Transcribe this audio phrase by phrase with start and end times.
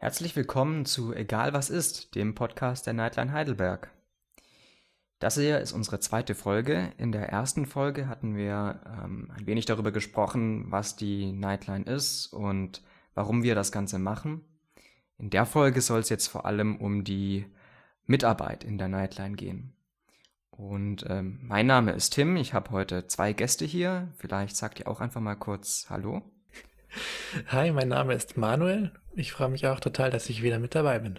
[0.00, 3.90] Herzlich willkommen zu Egal was ist, dem Podcast der Nightline Heidelberg.
[5.18, 6.92] Das hier ist unsere zweite Folge.
[6.98, 12.28] In der ersten Folge hatten wir ähm, ein wenig darüber gesprochen, was die Nightline ist
[12.28, 12.80] und
[13.14, 14.44] warum wir das Ganze machen.
[15.16, 17.46] In der Folge soll es jetzt vor allem um die
[18.06, 19.74] Mitarbeit in der Nightline gehen.
[20.52, 22.36] Und ähm, mein Name ist Tim.
[22.36, 24.12] Ich habe heute zwei Gäste hier.
[24.16, 26.22] Vielleicht sagt ihr auch einfach mal kurz Hallo.
[27.48, 28.92] Hi, mein Name ist Manuel.
[29.18, 31.18] Ich freue mich auch total, dass ich wieder mit dabei bin.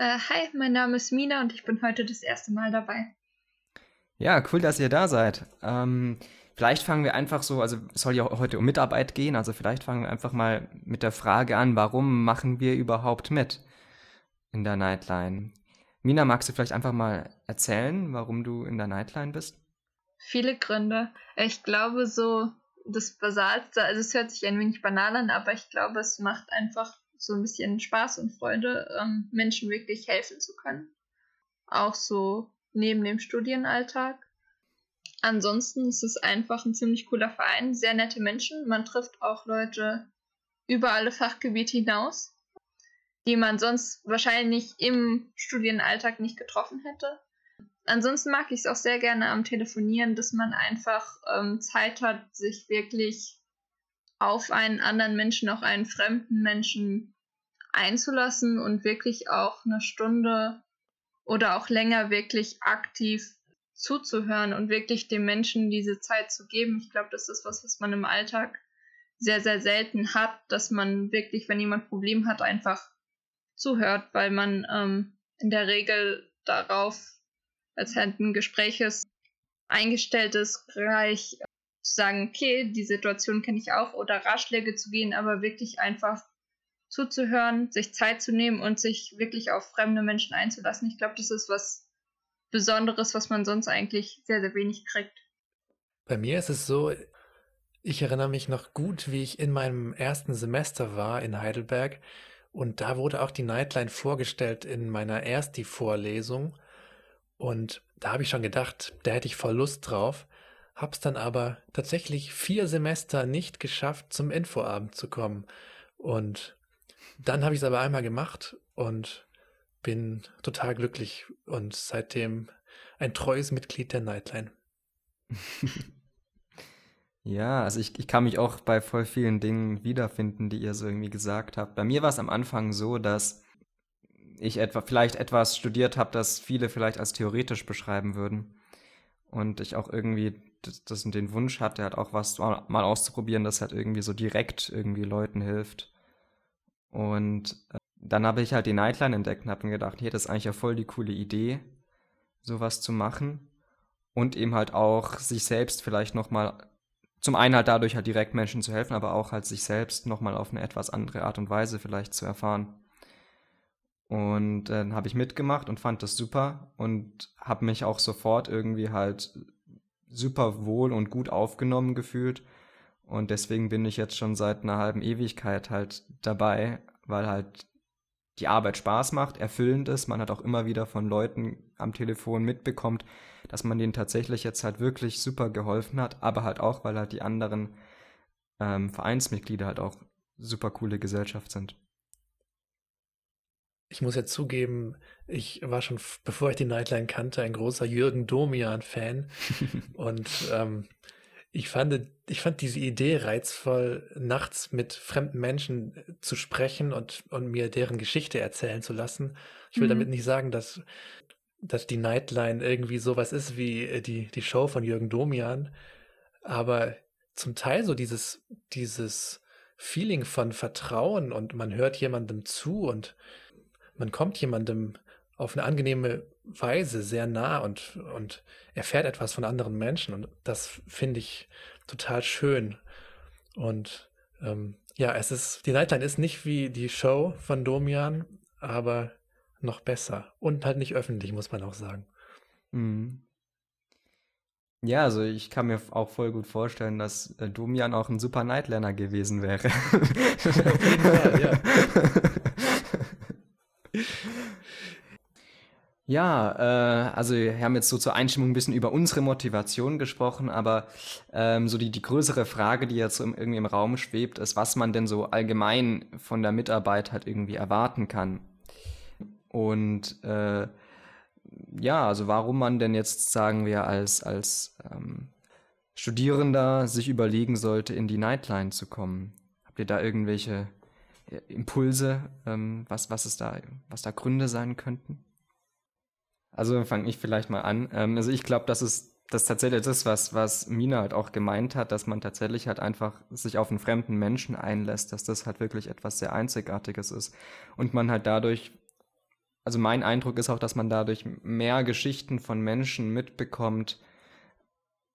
[0.00, 3.14] Uh, hi, mein Name ist Mina und ich bin heute das erste Mal dabei.
[4.16, 5.44] Ja, cool, dass ihr da seid.
[5.60, 6.18] Ähm,
[6.56, 9.84] vielleicht fangen wir einfach so, also es soll ja heute um Mitarbeit gehen, also vielleicht
[9.84, 13.60] fangen wir einfach mal mit der Frage an, warum machen wir überhaupt mit
[14.52, 15.52] in der Nightline?
[16.02, 19.60] Mina, magst du vielleicht einfach mal erzählen, warum du in der Nightline bist?
[20.16, 21.10] Viele Gründe.
[21.36, 22.48] Ich glaube, so
[22.86, 26.52] das Basalste, also es hört sich ein wenig banal an, aber ich glaube, es macht
[26.52, 30.88] einfach so ein bisschen Spaß und Freude, ähm, Menschen wirklich helfen zu können.
[31.66, 34.16] Auch so neben dem Studienalltag.
[35.20, 38.68] Ansonsten ist es einfach ein ziemlich cooler Verein, sehr nette Menschen.
[38.68, 40.06] Man trifft auch Leute
[40.68, 42.36] über alle Fachgebiete hinaus,
[43.26, 47.18] die man sonst wahrscheinlich im Studienalltag nicht getroffen hätte.
[47.88, 52.34] Ansonsten mag ich es auch sehr gerne am Telefonieren, dass man einfach ähm, Zeit hat,
[52.34, 53.38] sich wirklich
[54.18, 57.14] auf einen anderen Menschen, auch einen fremden Menschen
[57.72, 60.62] einzulassen und wirklich auch eine Stunde
[61.24, 63.34] oder auch länger wirklich aktiv
[63.74, 66.78] zuzuhören und wirklich dem Menschen diese Zeit zu geben.
[66.82, 68.58] Ich glaube, das ist was, was man im Alltag
[69.18, 72.90] sehr, sehr selten hat, dass man wirklich, wenn jemand ein Problem hat, einfach
[73.54, 77.17] zuhört, weil man ähm, in der Regel darauf
[77.78, 79.06] als halt ein ist,
[79.68, 81.38] eingestellt ist, gleich
[81.82, 86.22] zu sagen, okay, die Situation kenne ich auch oder Ratschläge zu gehen, aber wirklich einfach
[86.88, 90.88] zuzuhören, sich Zeit zu nehmen und sich wirklich auf fremde Menschen einzulassen.
[90.90, 91.86] Ich glaube, das ist was
[92.50, 95.16] Besonderes, was man sonst eigentlich sehr, sehr wenig kriegt.
[96.06, 96.92] Bei mir ist es so,
[97.82, 102.00] ich erinnere mich noch gut, wie ich in meinem ersten Semester war in Heidelberg
[102.52, 106.56] und da wurde auch die Nightline vorgestellt in meiner Ersti-Vorlesung
[107.38, 110.26] und da habe ich schon gedacht, da hätte ich voll Lust drauf,
[110.74, 115.46] hab's dann aber tatsächlich vier Semester nicht geschafft, zum Infoabend zu kommen.
[115.96, 116.56] Und
[117.18, 119.26] dann habe ich es aber einmal gemacht und
[119.82, 122.48] bin total glücklich und seitdem
[122.98, 124.50] ein treues Mitglied der Nightline.
[127.22, 130.86] ja, also ich, ich kann mich auch bei voll vielen Dingen wiederfinden, die ihr so
[130.86, 131.74] irgendwie gesagt habt.
[131.74, 133.42] Bei mir war es am Anfang so, dass
[134.40, 138.54] ich etwa vielleicht etwas studiert habe, das viele vielleicht als theoretisch beschreiben würden.
[139.30, 143.60] Und ich auch irgendwie das, das den Wunsch hatte, halt auch was mal auszuprobieren, das
[143.60, 145.92] halt irgendwie so direkt irgendwie Leuten hilft.
[146.90, 150.24] Und äh, dann habe ich halt die Nightline entdeckt und habe mir gedacht, hey, das
[150.24, 151.60] ist eigentlich ja voll die coole Idee,
[152.42, 153.50] sowas zu machen.
[154.14, 156.58] Und eben halt auch sich selbst vielleicht nochmal,
[157.20, 160.36] zum einen halt dadurch halt direkt Menschen zu helfen, aber auch halt sich selbst nochmal
[160.36, 162.74] auf eine etwas andere Art und Weise vielleicht zu erfahren.
[164.08, 168.88] Und dann habe ich mitgemacht und fand das super und habe mich auch sofort irgendwie
[168.88, 169.38] halt
[170.10, 172.42] super wohl und gut aufgenommen gefühlt.
[173.04, 177.66] Und deswegen bin ich jetzt schon seit einer halben Ewigkeit halt dabei, weil halt
[178.38, 180.08] die Arbeit Spaß macht, erfüllend ist.
[180.08, 183.04] Man hat auch immer wieder von Leuten am Telefon mitbekommt,
[183.48, 187.12] dass man denen tatsächlich jetzt halt wirklich super geholfen hat, aber halt auch, weil halt
[187.12, 187.74] die anderen
[188.60, 189.96] ähm, Vereinsmitglieder halt auch
[190.38, 191.76] super coole Gesellschaft sind.
[193.88, 194.96] Ich muss jetzt zugeben,
[195.26, 199.30] ich war schon, bevor ich die Nightline kannte, ein großer Jürgen Domian-Fan.
[199.94, 200.84] und ähm,
[201.50, 207.24] ich fand, ich fand diese Idee reizvoll, nachts mit fremden Menschen äh, zu sprechen und,
[207.30, 209.36] und mir deren Geschichte erzählen zu lassen.
[209.70, 209.92] Ich will mhm.
[209.92, 210.80] damit nicht sagen, dass,
[211.60, 215.74] dass die Nightline irgendwie sowas ist wie äh, die, die Show von Jürgen Domian.
[216.42, 216.96] Aber
[217.34, 219.40] zum Teil so dieses, dieses
[219.76, 223.16] Feeling von Vertrauen und man hört jemandem zu und
[223.98, 224.94] man kommt jemandem
[225.36, 228.42] auf eine angenehme Weise sehr nah und, und
[228.74, 230.14] erfährt etwas von anderen Menschen.
[230.14, 231.48] Und das finde ich
[231.86, 232.76] total schön.
[233.56, 234.10] Und
[234.42, 238.24] ähm, ja, es ist, die Nightline ist nicht wie die Show von Domian,
[238.60, 239.12] aber
[239.60, 240.32] noch besser.
[240.40, 242.06] Und halt nicht öffentlich, muss man auch sagen.
[242.72, 243.22] Mhm.
[244.80, 248.44] Ja, also ich kann mir auch voll gut vorstellen, dass äh, Domian auch ein super
[248.44, 249.66] Nightliner gewesen wäre.
[249.66, 251.60] Auf jeden Fall, ja.
[256.08, 260.48] Ja, äh, also wir haben jetzt so zur Einstimmung ein bisschen über unsere Motivation gesprochen,
[260.48, 260.86] aber
[261.34, 264.94] ähm, so die, die größere Frage, die jetzt irgendwie im Raum schwebt, ist, was man
[264.94, 268.40] denn so allgemein von der Mitarbeit halt irgendwie erwarten kann.
[269.48, 270.68] Und äh,
[271.78, 275.28] ja, also warum man denn jetzt, sagen wir, als, als ähm,
[275.94, 279.34] Studierender sich überlegen sollte, in die Nightline zu kommen.
[279.66, 280.68] Habt ihr da irgendwelche
[281.30, 285.26] äh, Impulse, ähm, was, was, es da, was da Gründe sein könnten?
[286.58, 287.88] Also fange ich vielleicht mal an.
[287.92, 291.76] Ähm, also ich glaube, das ist das tatsächlich das, was, was Mina halt auch gemeint
[291.76, 295.60] hat, dass man tatsächlich halt einfach sich auf einen fremden Menschen einlässt, dass das halt
[295.60, 297.32] wirklich etwas sehr Einzigartiges ist.
[297.76, 298.72] Und man halt dadurch,
[299.64, 304.00] also mein Eindruck ist auch, dass man dadurch mehr Geschichten von Menschen mitbekommt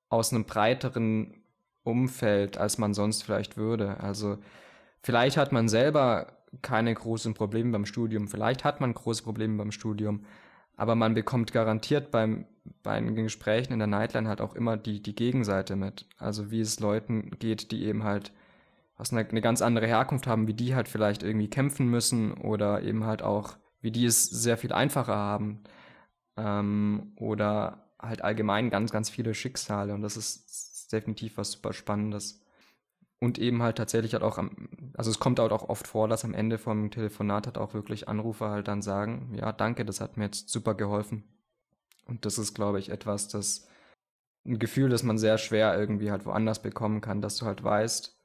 [0.08, 1.44] aus einem breiteren
[1.84, 4.00] Umfeld, als man sonst vielleicht würde.
[4.00, 4.38] Also
[5.02, 9.74] vielleicht hat man selber keine großen Probleme beim Studium, vielleicht hat man große Probleme beim
[9.74, 10.26] Studium,
[10.76, 12.46] aber man bekommt garantiert beim,
[12.82, 16.08] bei den Gesprächen in der Nightline halt auch immer die, die Gegenseite mit.
[16.18, 18.32] Also wie es Leuten geht, die eben halt
[18.96, 22.82] aus einer eine ganz andere Herkunft haben, wie die halt vielleicht irgendwie kämpfen müssen oder
[22.84, 25.64] eben halt auch, wie die es sehr viel einfacher haben.
[26.38, 32.43] Ähm, oder halt allgemein ganz, ganz viele Schicksale und das ist definitiv was super Spannendes.
[33.24, 34.68] Und eben halt tatsächlich halt auch am,
[34.98, 38.10] also es kommt halt auch oft vor, dass am Ende vom Telefonat halt auch wirklich
[38.10, 41.24] Anrufer halt dann sagen, ja, danke, das hat mir jetzt super geholfen.
[42.06, 43.70] Und das ist, glaube ich, etwas, das
[44.46, 48.20] ein Gefühl, das man sehr schwer irgendwie halt woanders bekommen kann, dass du halt weißt,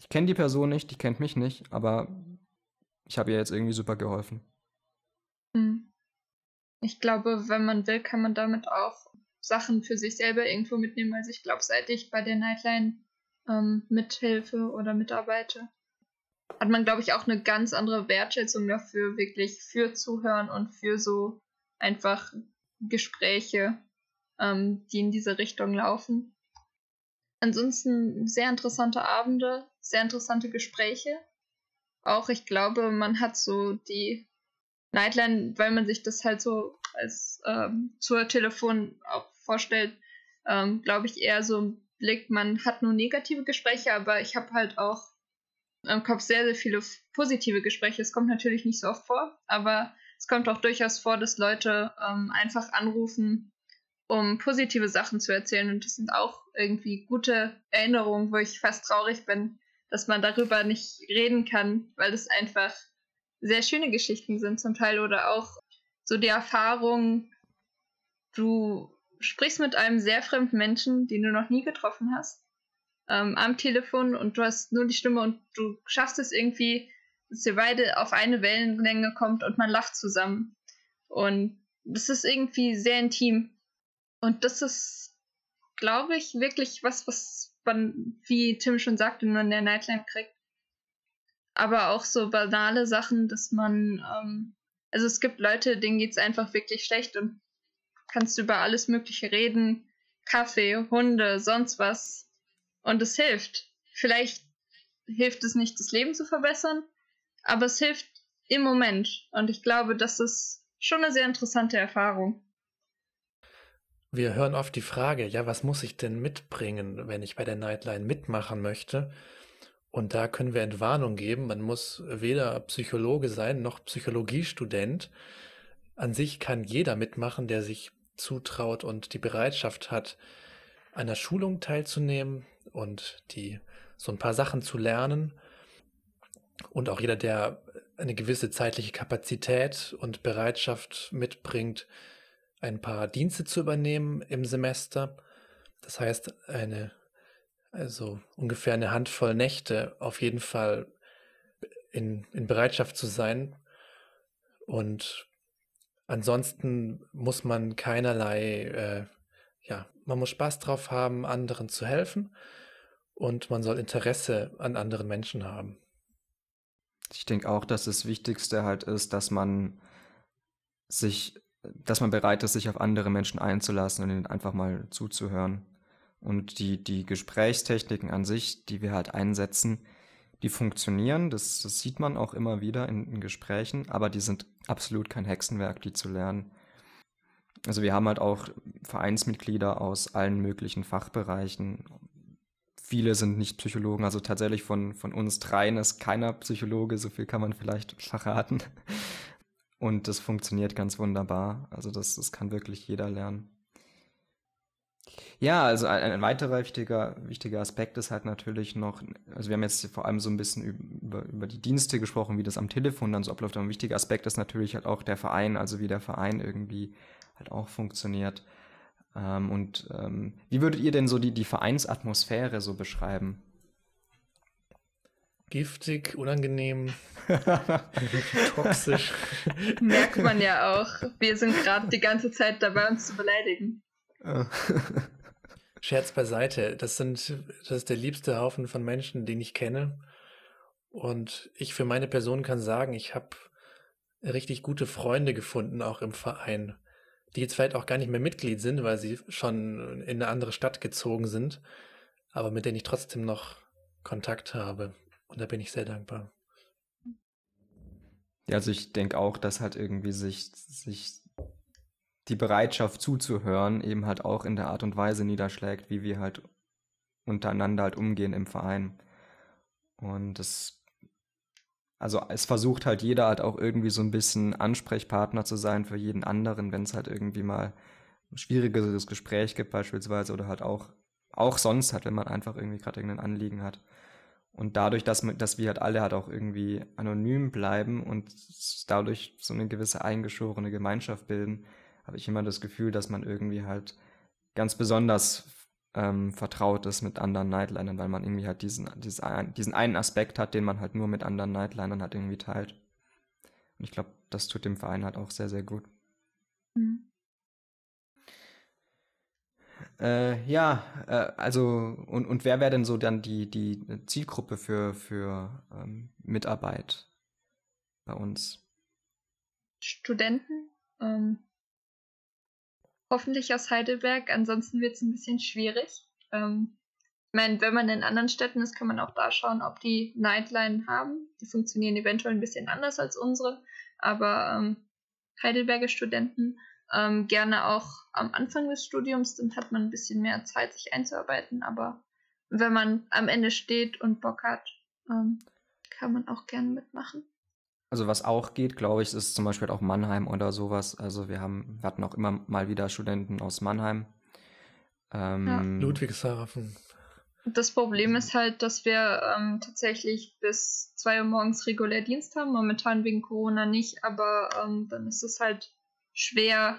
[0.00, 2.06] ich kenne die Person nicht, die kennt mich nicht, aber
[3.06, 4.42] ich habe ihr jetzt irgendwie super geholfen.
[5.56, 5.90] Hm.
[6.82, 9.06] Ich glaube, wenn man will, kann man damit auch
[9.40, 11.14] Sachen für sich selber irgendwo mitnehmen.
[11.14, 12.98] Also ich glaube, seit ich bei der Nightline
[13.50, 15.68] ähm, mithilfe oder mitarbeite,
[16.58, 20.98] hat man, glaube ich, auch eine ganz andere Wertschätzung dafür, wirklich für Zuhören und für
[20.98, 21.40] so
[21.78, 22.32] einfach
[22.80, 23.78] Gespräche,
[24.38, 26.34] ähm, die in diese Richtung laufen.
[27.40, 31.18] Ansonsten sehr interessante Abende, sehr interessante Gespräche.
[32.02, 34.28] Auch ich glaube, man hat so die
[34.92, 39.96] Nightline, weil man sich das halt so als ähm, zur Telefon auch vorstellt,
[40.46, 44.52] ähm, glaube ich eher so ein Blick, man hat nur negative Gespräche, aber ich habe
[44.52, 45.02] halt auch
[45.86, 46.80] im Kopf sehr, sehr viele
[47.14, 48.02] positive Gespräche.
[48.02, 51.92] Es kommt natürlich nicht so oft vor, aber es kommt auch durchaus vor, dass Leute
[52.06, 53.52] ähm, einfach anrufen,
[54.08, 55.70] um positive Sachen zu erzählen.
[55.70, 59.58] Und das sind auch irgendwie gute Erinnerungen, wo ich fast traurig bin,
[59.88, 62.74] dass man darüber nicht reden kann, weil es einfach
[63.40, 65.56] sehr schöne Geschichten sind zum Teil oder auch
[66.04, 67.30] so die Erfahrung,
[68.34, 72.42] du sprichst mit einem sehr fremden Menschen, den du noch nie getroffen hast,
[73.08, 76.90] ähm, am Telefon und du hast nur die Stimme und du schaffst es irgendwie,
[77.28, 80.56] dass ihr beide auf eine Wellenlänge kommt und man lacht zusammen.
[81.08, 83.50] Und das ist irgendwie sehr intim.
[84.20, 85.16] Und das ist,
[85.76, 90.34] glaube ich, wirklich was, was man, wie Tim schon sagte, nur in der Nightline kriegt.
[91.54, 94.56] Aber auch so banale Sachen, dass man, ähm,
[94.90, 97.40] also es gibt Leute, denen geht es einfach wirklich schlecht und
[98.12, 99.88] kannst über alles Mögliche reden.
[100.24, 102.28] Kaffee, Hunde, sonst was.
[102.82, 103.68] Und es hilft.
[103.92, 104.44] Vielleicht
[105.06, 106.84] hilft es nicht, das Leben zu verbessern,
[107.42, 108.06] aber es hilft
[108.48, 109.28] im Moment.
[109.32, 112.42] Und ich glaube, das ist schon eine sehr interessante Erfahrung.
[114.12, 117.54] Wir hören oft die Frage, ja, was muss ich denn mitbringen, wenn ich bei der
[117.54, 119.12] Nightline mitmachen möchte?
[119.92, 121.46] Und da können wir Entwarnung geben.
[121.46, 125.10] Man muss weder Psychologe sein noch Psychologiestudent.
[125.96, 130.16] An sich kann jeder mitmachen, der sich zutraut und die Bereitschaft hat,
[130.92, 133.60] an der Schulung teilzunehmen und die
[133.96, 135.32] so ein paar Sachen zu lernen.
[136.70, 137.62] Und auch jeder, der
[137.96, 141.86] eine gewisse zeitliche Kapazität und Bereitschaft mitbringt,
[142.60, 145.16] ein paar Dienste zu übernehmen im Semester.
[145.82, 146.92] Das heißt, eine,
[147.72, 150.86] also ungefähr eine Handvoll Nächte auf jeden Fall
[151.92, 153.56] in, in Bereitschaft zu sein
[154.66, 155.26] und
[156.10, 159.06] Ansonsten muss man keinerlei, äh,
[159.62, 162.34] ja, man muss Spaß drauf haben, anderen zu helfen
[163.14, 165.76] und man soll Interesse an anderen Menschen haben.
[167.14, 169.80] Ich denke auch, dass das Wichtigste halt ist, dass man
[170.88, 175.64] sich, dass man bereit ist, sich auf andere Menschen einzulassen und ihnen einfach mal zuzuhören.
[176.18, 179.86] Und die, die Gesprächstechniken an sich, die wir halt einsetzen,
[180.42, 184.46] die funktionieren, das, das sieht man auch immer wieder in, in Gesprächen, aber die sind
[184.66, 186.50] absolut kein Hexenwerk, die zu lernen.
[187.66, 188.48] Also wir haben halt auch
[188.82, 191.84] Vereinsmitglieder aus allen möglichen Fachbereichen.
[192.82, 197.26] Viele sind nicht Psychologen, also tatsächlich von, von uns dreien ist keiner Psychologe, so viel
[197.26, 198.62] kann man vielleicht verraten.
[199.78, 201.66] Und das funktioniert ganz wunderbar.
[201.70, 203.50] Also das, das kann wirklich jeder lernen.
[205.38, 209.02] Ja, also ein, ein, weiterer wichtiger, wichtiger Aspekt ist halt natürlich noch,
[209.34, 212.42] also wir haben jetzt vor allem so ein bisschen über, über die Dienste gesprochen, wie
[212.42, 213.56] das am Telefon dann so abläuft.
[213.56, 216.94] Aber ein wichtiger Aspekt ist natürlich halt auch der Verein, also wie der Verein irgendwie
[217.38, 218.44] halt auch funktioniert.
[219.16, 223.42] Ähm, und ähm, wie würdet ihr denn so die, die Vereinsatmosphäre so beschreiben?
[225.50, 226.92] Giftig, unangenehm,
[228.54, 229.12] toxisch.
[229.80, 230.86] Merkt man ja auch.
[231.18, 233.82] Wir sind gerade die ganze Zeit dabei, uns zu beleidigen.
[235.80, 236.76] Scherz beiseite.
[236.76, 239.98] Das sind, das ist der liebste Haufen von Menschen, den ich kenne.
[240.90, 243.36] Und ich für meine Person kann sagen, ich habe
[244.22, 246.76] richtig gute Freunde gefunden, auch im Verein,
[247.34, 250.52] die jetzt vielleicht auch gar nicht mehr Mitglied sind, weil sie schon in eine andere
[250.52, 251.62] Stadt gezogen sind,
[252.32, 253.56] aber mit denen ich trotzdem noch
[254.02, 254.94] Kontakt habe.
[255.28, 256.32] Und da bin ich sehr dankbar.
[258.48, 261.20] Ja, also ich denke auch, dass halt irgendwie sich, sich
[262.28, 266.42] die Bereitschaft zuzuhören eben halt auch in der Art und Weise niederschlägt, wie wir halt
[267.24, 268.98] untereinander halt umgehen im Verein.
[269.96, 270.84] Und es,
[271.98, 275.96] also es versucht halt jeder halt auch irgendwie so ein bisschen Ansprechpartner zu sein für
[275.96, 277.72] jeden anderen, wenn es halt irgendwie mal
[278.32, 280.88] ein schwierigeres Gespräch gibt beispielsweise oder halt auch,
[281.32, 283.80] auch sonst halt, wenn man einfach irgendwie gerade irgendein Anliegen hat.
[284.52, 288.34] Und dadurch, dass, dass wir halt alle halt auch irgendwie anonym bleiben und
[288.88, 291.64] dadurch so eine gewisse eingeschworene Gemeinschaft bilden,
[292.04, 293.96] habe ich immer das Gefühl, dass man irgendwie halt
[294.54, 295.44] ganz besonders
[295.94, 300.38] ähm, vertraut ist mit anderen Nightlinern, weil man irgendwie halt diesen, diesen, diesen einen Aspekt
[300.38, 302.72] hat, den man halt nur mit anderen Nightlinern halt irgendwie teilt.
[303.78, 305.88] Und ich glaube, das tut dem Verein halt auch sehr, sehr gut.
[306.74, 307.10] Mhm.
[309.98, 314.94] Äh, ja, äh, also und, und wer wäre denn so dann die, die Zielgruppe für,
[314.94, 317.10] für ähm, Mitarbeit
[318.06, 318.66] bei uns?
[319.82, 321.38] Studenten, ähm,
[323.10, 326.06] hoffentlich aus Heidelberg, ansonsten wird es ein bisschen schwierig.
[326.32, 326.76] Ähm,
[327.32, 330.12] ich meine, wenn man in anderen Städten ist, kann man auch da schauen, ob die
[330.16, 331.28] Nightline haben.
[331.40, 333.62] Die funktionieren eventuell ein bisschen anders als unsere,
[333.98, 334.76] aber ähm,
[335.42, 336.58] Heidelberger Studenten
[336.92, 340.92] ähm, gerne auch am Anfang des Studiums, dann hat man ein bisschen mehr Zeit, sich
[340.92, 341.62] einzuarbeiten.
[341.62, 342.02] Aber
[342.48, 344.68] wenn man am Ende steht und Bock hat,
[345.08, 345.38] ähm,
[345.90, 347.24] kann man auch gerne mitmachen.
[347.90, 350.96] Also was auch geht, glaube ich, ist zum Beispiel auch Mannheim oder sowas.
[350.96, 354.06] Also wir haben, wir hatten auch immer mal wieder Studenten aus Mannheim.
[355.12, 355.60] Ähm, ja.
[355.60, 356.76] Ludwigshafen.
[357.46, 362.52] Das Problem ist halt, dass wir ähm, tatsächlich bis 2 Uhr morgens regulär Dienst haben.
[362.52, 365.72] Momentan wegen Corona nicht, aber ähm, dann ist es halt
[366.12, 366.78] schwer,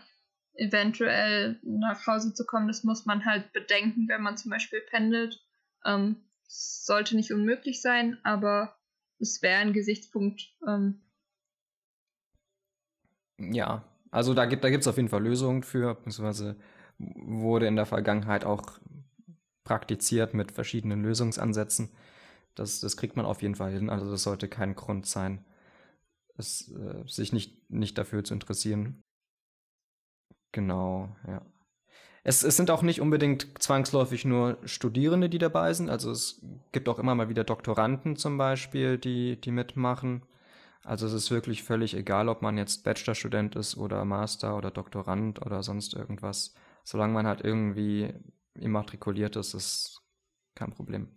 [0.53, 2.67] eventuell nach Hause zu kommen.
[2.67, 5.43] Das muss man halt bedenken, wenn man zum Beispiel pendelt.
[5.85, 8.77] Ähm, sollte nicht unmöglich sein, aber
[9.21, 10.53] es wäre ein Gesichtspunkt.
[10.67, 11.01] Ähm.
[13.39, 16.57] Ja, also da gibt es da auf jeden Fall Lösungen für, beziehungsweise
[16.97, 18.79] wurde in der Vergangenheit auch
[19.63, 21.91] praktiziert mit verschiedenen Lösungsansätzen.
[22.55, 23.89] Das, das kriegt man auf jeden Fall hin.
[23.89, 25.45] Also das sollte kein Grund sein,
[26.37, 29.01] es, äh, sich nicht, nicht dafür zu interessieren.
[30.51, 31.41] Genau, ja.
[32.23, 35.89] Es, es sind auch nicht unbedingt zwangsläufig nur Studierende, die dabei sind.
[35.89, 40.23] Also es gibt auch immer mal wieder Doktoranden zum Beispiel, die, die mitmachen.
[40.83, 45.43] Also es ist wirklich völlig egal, ob man jetzt Bachelorstudent ist oder Master oder Doktorand
[45.43, 46.53] oder sonst irgendwas.
[46.83, 48.13] Solange man halt irgendwie
[48.55, 50.01] immatrikuliert ist, ist
[50.55, 51.07] kein Problem.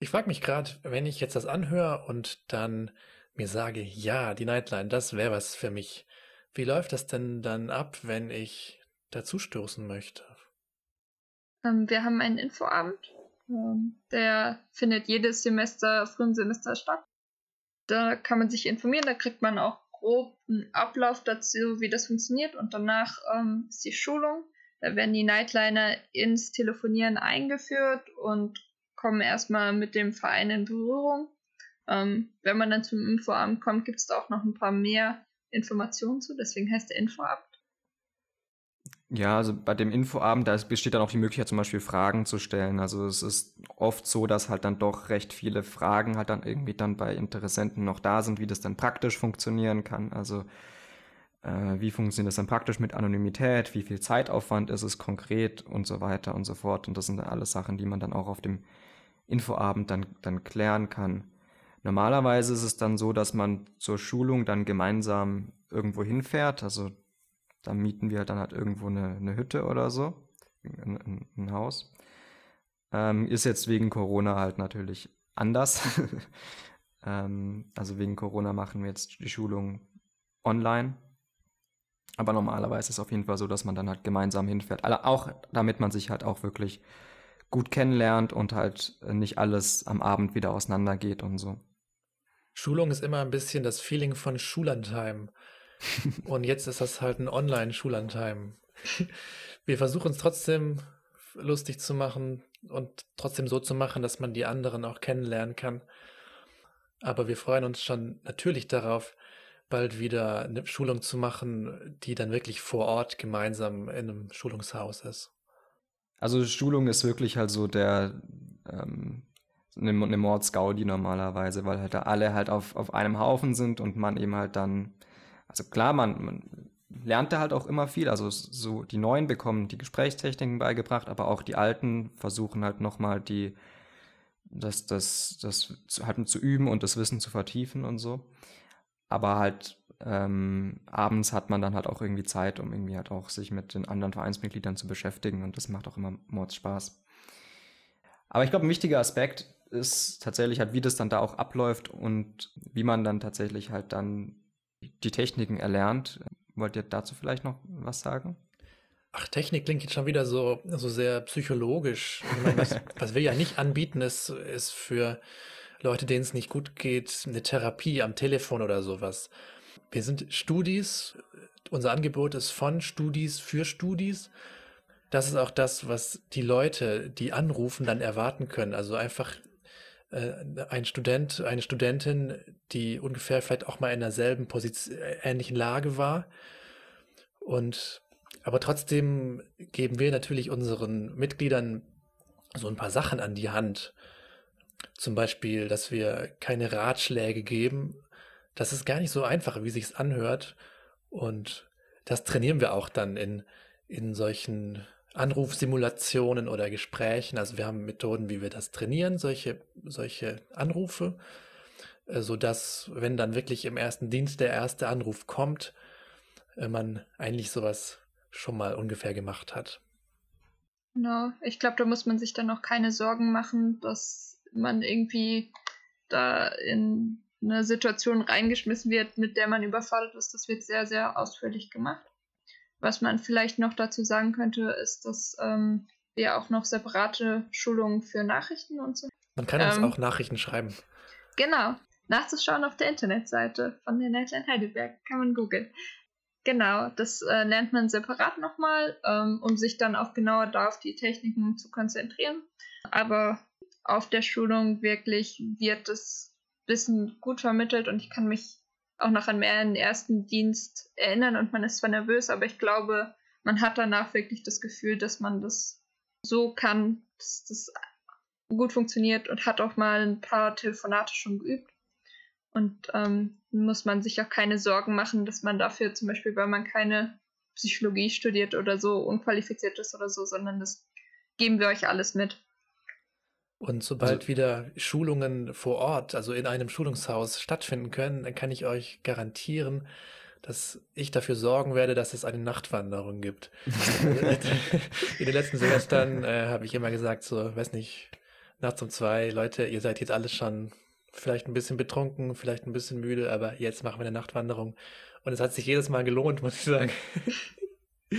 [0.00, 2.90] Ich frage mich gerade, wenn ich jetzt das anhöre und dann
[3.34, 6.06] mir sage, ja, die Nightline, das wäre was für mich.
[6.54, 8.80] Wie läuft das denn dann ab, wenn ich
[9.10, 10.22] dazustoßen möchte?
[11.64, 12.98] Ähm, wir haben einen Infoabend.
[13.48, 17.04] Ähm, der findet jedes Semester, frühen Semester statt.
[17.86, 22.06] Da kann man sich informieren, da kriegt man auch grob einen Ablauf dazu, wie das
[22.06, 22.54] funktioniert.
[22.54, 24.44] Und danach ähm, ist die Schulung.
[24.80, 28.58] Da werden die Nightliner ins Telefonieren eingeführt und
[28.96, 31.28] kommen erstmal mit dem Verein in Berührung.
[31.88, 35.24] Ähm, wenn man dann zum Infoabend kommt, gibt es da auch noch ein paar mehr
[35.52, 37.52] Informationen zu, deswegen heißt der Infoabend.
[39.14, 42.38] Ja, also bei dem Infoabend, da besteht dann auch die Möglichkeit, zum Beispiel Fragen zu
[42.38, 42.80] stellen.
[42.80, 46.72] Also es ist oft so, dass halt dann doch recht viele Fragen halt dann irgendwie
[46.72, 50.12] dann bei Interessenten noch da sind, wie das dann praktisch funktionieren kann.
[50.14, 50.44] Also
[51.42, 55.86] äh, wie funktioniert das dann praktisch mit Anonymität, wie viel Zeitaufwand ist es konkret und
[55.86, 56.88] so weiter und so fort.
[56.88, 58.64] Und das sind dann alles Sachen, die man dann auch auf dem
[59.28, 61.24] Infoabend dann, dann klären kann.
[61.82, 66.62] Normalerweise ist es dann so, dass man zur Schulung dann gemeinsam irgendwo hinfährt.
[66.62, 66.90] Also
[67.62, 70.14] da mieten wir dann halt irgendwo eine, eine Hütte oder so,
[70.64, 71.92] ein, ein, Haus.
[72.92, 76.00] Ähm, ist jetzt wegen Corona halt natürlich anders.
[77.04, 79.80] Ähm, also wegen Corona machen wir jetzt die Schulung
[80.44, 80.94] online.
[82.16, 84.84] Aber normalerweise ist es auf jeden Fall so, dass man dann halt gemeinsam hinfährt.
[84.84, 86.80] Auch damit man sich halt auch wirklich
[87.50, 91.58] gut kennenlernt und halt nicht alles am Abend wieder auseinandergeht und so.
[92.54, 95.30] Schulung ist immer ein bisschen das Feeling von Schullandheim.
[96.24, 98.56] und jetzt ist das halt ein Online-Schullandheim.
[99.64, 100.78] Wir versuchen es trotzdem
[101.34, 105.80] lustig zu machen und trotzdem so zu machen, dass man die anderen auch kennenlernen kann.
[107.00, 109.16] Aber wir freuen uns schon natürlich darauf,
[109.68, 115.00] bald wieder eine Schulung zu machen, die dann wirklich vor Ort gemeinsam in einem Schulungshaus
[115.00, 115.32] ist.
[116.18, 118.20] Also Schulung ist wirklich halt so der
[118.70, 119.22] ähm,
[119.76, 123.96] eine, eine Mordsgaudi normalerweise, weil halt da alle halt auf, auf einem Haufen sind und
[123.96, 124.92] man eben halt dann,
[125.48, 126.42] also klar, man, man
[126.88, 128.08] lernt da halt auch immer viel.
[128.08, 133.20] Also so die Neuen bekommen die Gesprächstechniken beigebracht, aber auch die Alten versuchen halt nochmal
[133.20, 133.54] die,
[134.44, 135.74] das, das, das
[136.04, 138.20] halt zu üben und das Wissen zu vertiefen und so.
[139.08, 143.28] Aber halt ähm, abends hat man dann halt auch irgendwie Zeit, um irgendwie halt auch
[143.28, 147.02] sich mit den anderen Vereinsmitgliedern zu beschäftigen und das macht auch immer Mords Spaß.
[148.28, 151.88] Aber ich glaube, ein wichtiger Aspekt ist tatsächlich halt, wie das dann da auch abläuft
[151.88, 154.36] und wie man dann tatsächlich halt dann
[155.02, 156.20] die Techniken erlernt.
[156.54, 158.36] Wollt ihr dazu vielleicht noch was sagen?
[159.12, 162.22] Ach, Technik klingt jetzt schon wieder so, so sehr psychologisch.
[162.42, 165.20] Meine, was, was, wir ja nicht anbieten, ist, ist für
[165.80, 169.30] Leute, denen es nicht gut geht, eine Therapie am Telefon oder sowas.
[169.90, 171.18] Wir sind Studis.
[171.70, 174.30] Unser Angebot ist von Studis für Studis.
[175.10, 178.74] Das ist auch das, was die Leute, die anrufen, dann erwarten können.
[178.74, 179.36] Also einfach
[180.12, 182.38] ein Student, eine Studentin,
[182.72, 186.26] die ungefähr vielleicht auch mal in derselben Position, äh, ähnlichen Lage war.
[187.40, 188.02] Und
[188.44, 191.82] aber trotzdem geben wir natürlich unseren Mitgliedern
[192.56, 193.94] so ein paar Sachen an die Hand.
[194.98, 198.04] Zum Beispiel, dass wir keine Ratschläge geben.
[198.54, 200.56] Das ist gar nicht so einfach, wie sich's anhört.
[201.08, 201.68] Und
[202.04, 203.44] das trainieren wir auch dann in,
[203.88, 207.38] in solchen Anrufsimulationen oder Gesprächen.
[207.38, 211.18] Also wir haben Methoden, wie wir das trainieren, solche, solche Anrufe,
[212.06, 215.74] äh, sodass, wenn dann wirklich im ersten Dienst der erste Anruf kommt,
[216.56, 217.98] äh, man eigentlich sowas
[218.30, 219.80] schon mal ungefähr gemacht hat.
[220.94, 225.52] Genau, ich glaube, da muss man sich dann auch keine Sorgen machen, dass man irgendwie
[226.08, 230.34] da in eine Situation reingeschmissen wird, mit der man überfordert ist.
[230.34, 232.04] Das wird sehr, sehr ausführlich gemacht.
[232.82, 238.02] Was man vielleicht noch dazu sagen könnte, ist, dass ähm, wir auch noch separate Schulungen
[238.02, 239.08] für Nachrichten und so.
[239.36, 240.74] Man kann uns ähm, auch Nachrichten schreiben.
[241.36, 241.76] Genau.
[242.08, 244.98] Nachzuschauen auf der Internetseite von der Nightline Heidelberg.
[245.06, 245.72] Kann man googeln.
[246.44, 250.80] Genau, das äh, lernt man separat nochmal, ähm, um sich dann auch genauer da auf
[250.80, 252.42] die Techniken zu konzentrieren.
[252.90, 253.38] Aber
[253.84, 256.34] auf der Schulung wirklich wird das
[256.66, 258.58] Wissen gut vermittelt und ich kann mich
[259.02, 263.14] auch noch an meinen ersten Dienst erinnern und man ist zwar nervös, aber ich glaube,
[263.44, 265.82] man hat danach wirklich das Gefühl, dass man das
[266.24, 267.72] so kann, dass das
[268.48, 271.72] gut funktioniert und hat auch mal ein paar Telefonate schon geübt.
[272.54, 276.48] Und ähm, muss man sich auch keine Sorgen machen, dass man dafür zum Beispiel, weil
[276.48, 277.18] man keine
[277.54, 280.86] Psychologie studiert oder so, unqualifiziert ist oder so, sondern das
[281.38, 282.42] geben wir euch alles mit.
[283.62, 288.50] Und sobald also, wieder Schulungen vor Ort, also in einem Schulungshaus stattfinden können, dann kann
[288.50, 289.86] ich euch garantieren,
[290.42, 293.52] dass ich dafür sorgen werde, dass es eine Nachtwanderung gibt.
[295.20, 298.10] in den letzten Semestern äh, habe ich immer gesagt, so, weiß nicht,
[298.58, 300.72] nachts um zwei, Leute, ihr seid jetzt alles schon
[301.12, 304.74] vielleicht ein bisschen betrunken, vielleicht ein bisschen müde, aber jetzt machen wir eine Nachtwanderung.
[305.22, 306.90] Und es hat sich jedes Mal gelohnt, muss ich sagen.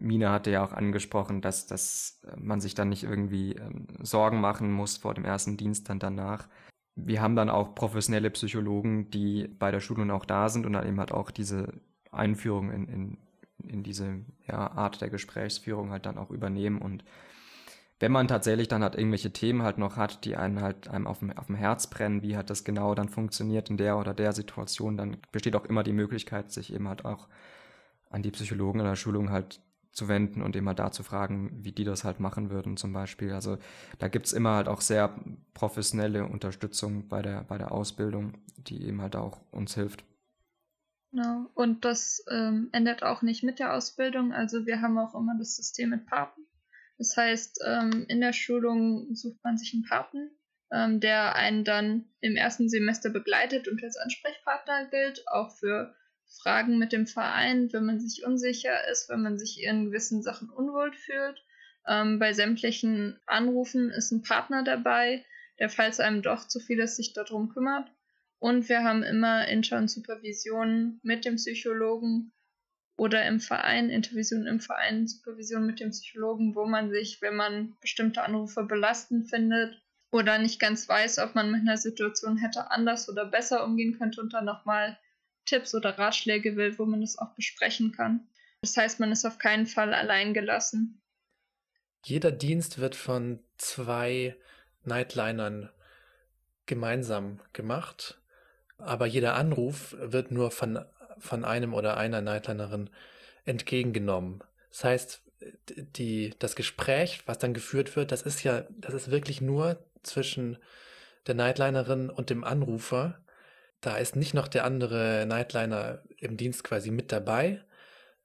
[0.00, 4.72] Mina hatte ja auch angesprochen, dass, dass man sich dann nicht irgendwie ähm, Sorgen machen
[4.72, 6.48] muss vor dem ersten Dienst dann danach.
[6.94, 10.86] Wir haben dann auch professionelle Psychologen, die bei der Schulung auch da sind und dann
[10.86, 11.72] eben halt auch diese
[12.10, 13.18] Einführung in, in,
[13.62, 17.04] in diese ja, Art der Gesprächsführung halt dann auch übernehmen und
[18.00, 21.18] wenn man tatsächlich dann halt irgendwelche Themen halt noch hat, die einen halt einem auf
[21.18, 24.32] dem, auf dem Herz brennen, wie hat das genau dann funktioniert in der oder der
[24.32, 27.28] Situation, dann besteht auch immer die Möglichkeit, sich eben halt auch
[28.08, 31.72] an die Psychologen in der Schulung halt zu wenden und immer da zu fragen, wie
[31.72, 33.32] die das halt machen würden zum Beispiel.
[33.32, 33.58] Also
[33.98, 35.18] da gibt's immer halt auch sehr
[35.54, 40.04] professionelle Unterstützung bei der, bei der Ausbildung, die eben halt auch uns hilft.
[41.10, 44.32] Genau, und das ähm, endet auch nicht mit der Ausbildung.
[44.32, 46.42] Also wir haben auch immer das System mit Paten.
[46.98, 50.30] Das heißt, ähm, in der Schulung sucht man sich einen Paten,
[50.70, 55.94] ähm, der einen dann im ersten Semester begleitet und als Ansprechpartner gilt, auch für
[56.28, 60.50] Fragen mit dem Verein, wenn man sich unsicher ist, wenn man sich in gewissen Sachen
[60.50, 61.44] unwohl fühlt.
[61.86, 65.24] Ähm, bei sämtlichen Anrufen ist ein Partner dabei,
[65.58, 67.90] der falls einem doch zu viel ist, sich darum kümmert.
[68.38, 72.32] Und wir haben immer intern Supervision mit dem Psychologen
[72.96, 77.76] oder im Verein, Intervision im Verein, Supervision mit dem Psychologen, wo man sich, wenn man
[77.80, 83.08] bestimmte Anrufe belastend findet oder nicht ganz weiß, ob man mit einer Situation hätte anders
[83.08, 84.98] oder besser umgehen könnte und dann nochmal
[85.48, 88.28] Tipps oder Ratschläge will, wo man das auch besprechen kann.
[88.62, 91.00] Das heißt, man ist auf keinen Fall allein gelassen.
[92.04, 94.36] Jeder Dienst wird von zwei
[94.84, 95.70] Nightlinern
[96.66, 98.20] gemeinsam gemacht,
[98.78, 100.84] aber jeder Anruf wird nur von,
[101.18, 102.90] von einem oder einer Nightlinerin
[103.44, 104.44] entgegengenommen.
[104.70, 105.22] Das heißt,
[105.96, 110.58] die, das Gespräch, was dann geführt wird, das ist ja, das ist wirklich nur zwischen
[111.26, 113.20] der Nightlinerin und dem Anrufer.
[113.80, 117.64] Da ist nicht noch der andere Nightliner im Dienst quasi mit dabei.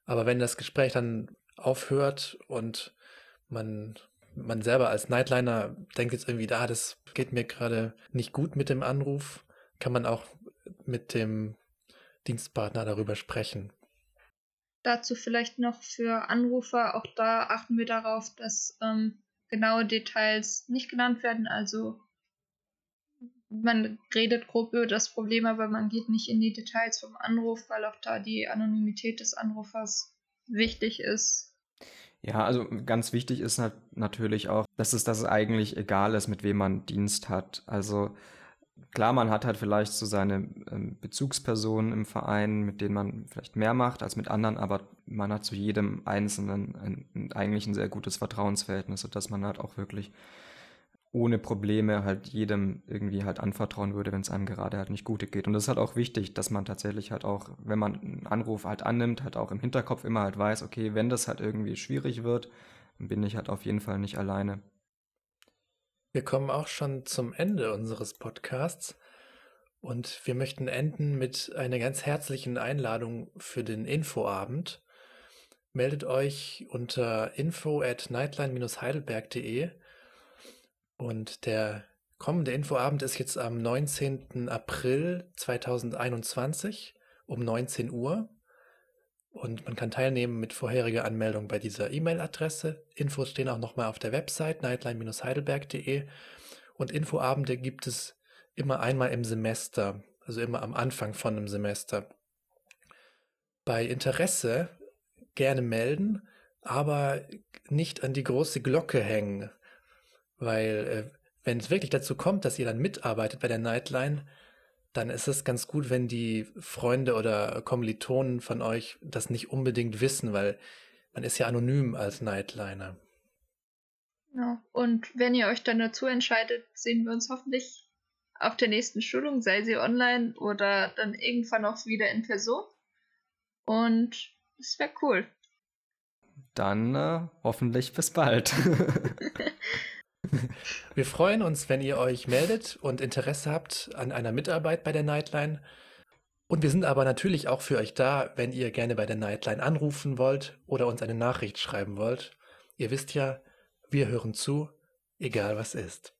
[0.06, 2.94] Aber wenn das Gespräch dann aufhört und
[3.50, 3.96] man,
[4.36, 8.56] man selber als Nightliner denkt jetzt irgendwie, da, ah, das geht mir gerade nicht gut
[8.56, 9.46] mit dem Anruf,
[9.80, 10.26] kann man auch
[10.86, 11.56] mit dem
[12.28, 13.72] Dienstpartner darüber sprechen.
[14.82, 20.90] Dazu vielleicht noch für Anrufer, auch da achten wir darauf, dass ähm, genaue Details nicht
[20.90, 21.48] genannt werden.
[21.48, 22.02] Also
[23.62, 27.70] man redet grob über das Problem, aber man geht nicht in die Details vom Anruf,
[27.70, 30.16] weil auch da die Anonymität des Anrufers
[30.48, 31.54] wichtig ist.
[32.22, 36.30] Ja, also ganz wichtig ist halt natürlich auch, dass es, dass es eigentlich egal ist,
[36.30, 37.64] mit wem man Dienst hat.
[37.66, 38.16] Also
[38.92, 43.58] klar, man hat halt vielleicht so seine ähm, Bezugspersonen im Verein, mit denen man vielleicht
[43.58, 47.74] mehr macht als mit anderen, aber man hat zu jedem Einzelnen ein, ein, eigentlich ein
[47.74, 50.14] sehr gutes Vertrauensverhältnis, sodass man halt auch wirklich
[51.14, 55.32] ohne Probleme halt jedem irgendwie halt anvertrauen würde, wenn es einem gerade halt nicht gut
[55.32, 55.46] geht.
[55.46, 58.66] Und das ist halt auch wichtig, dass man tatsächlich halt auch, wenn man einen Anruf
[58.66, 62.24] halt annimmt, halt auch im Hinterkopf immer halt weiß, okay, wenn das halt irgendwie schwierig
[62.24, 62.50] wird,
[62.98, 64.64] dann bin ich halt auf jeden Fall nicht alleine.
[66.14, 68.98] Wir kommen auch schon zum Ende unseres Podcasts
[69.82, 74.82] und wir möchten enden mit einer ganz herzlichen Einladung für den Infoabend.
[75.74, 79.70] Meldet euch unter info at nightline-heidelberg.de
[81.04, 81.84] und der
[82.18, 84.48] kommende Infoabend ist jetzt am 19.
[84.48, 88.30] April 2021 um 19 Uhr.
[89.32, 92.86] Und man kann teilnehmen mit vorheriger Anmeldung bei dieser E-Mail-Adresse.
[92.96, 96.08] Infos stehen auch nochmal auf der Website nightline-heidelberg.de.
[96.76, 98.16] Und Infoabende gibt es
[98.56, 102.08] immer einmal im Semester, also immer am Anfang von einem Semester.
[103.66, 104.70] Bei Interesse
[105.36, 106.28] gerne melden,
[106.62, 107.22] aber
[107.68, 109.50] nicht an die große Glocke hängen.
[110.44, 114.26] Weil äh, wenn es wirklich dazu kommt, dass ihr dann mitarbeitet bei der Nightline,
[114.94, 120.02] dann ist es ganz gut, wenn die Freunde oder Kommilitonen von euch das nicht unbedingt
[120.02, 120.58] wissen, weil
[121.14, 122.96] man ist ja anonym als Nightliner.
[124.36, 127.88] Ja, und wenn ihr euch dann dazu entscheidet, sehen wir uns hoffentlich
[128.40, 132.64] auf der nächsten Schulung, sei sie online oder dann irgendwann auch wieder in Person.
[133.66, 135.28] Und es wäre cool.
[136.56, 138.54] Dann äh, hoffentlich bis bald.
[140.96, 145.04] Wir freuen uns, wenn ihr euch meldet und Interesse habt an einer Mitarbeit bei der
[145.04, 145.62] Nightline.
[146.48, 149.64] Und wir sind aber natürlich auch für euch da, wenn ihr gerne bei der Nightline
[149.64, 152.38] anrufen wollt oder uns eine Nachricht schreiben wollt.
[152.78, 153.42] Ihr wisst ja,
[153.90, 154.70] wir hören zu,
[155.20, 156.14] egal was ist.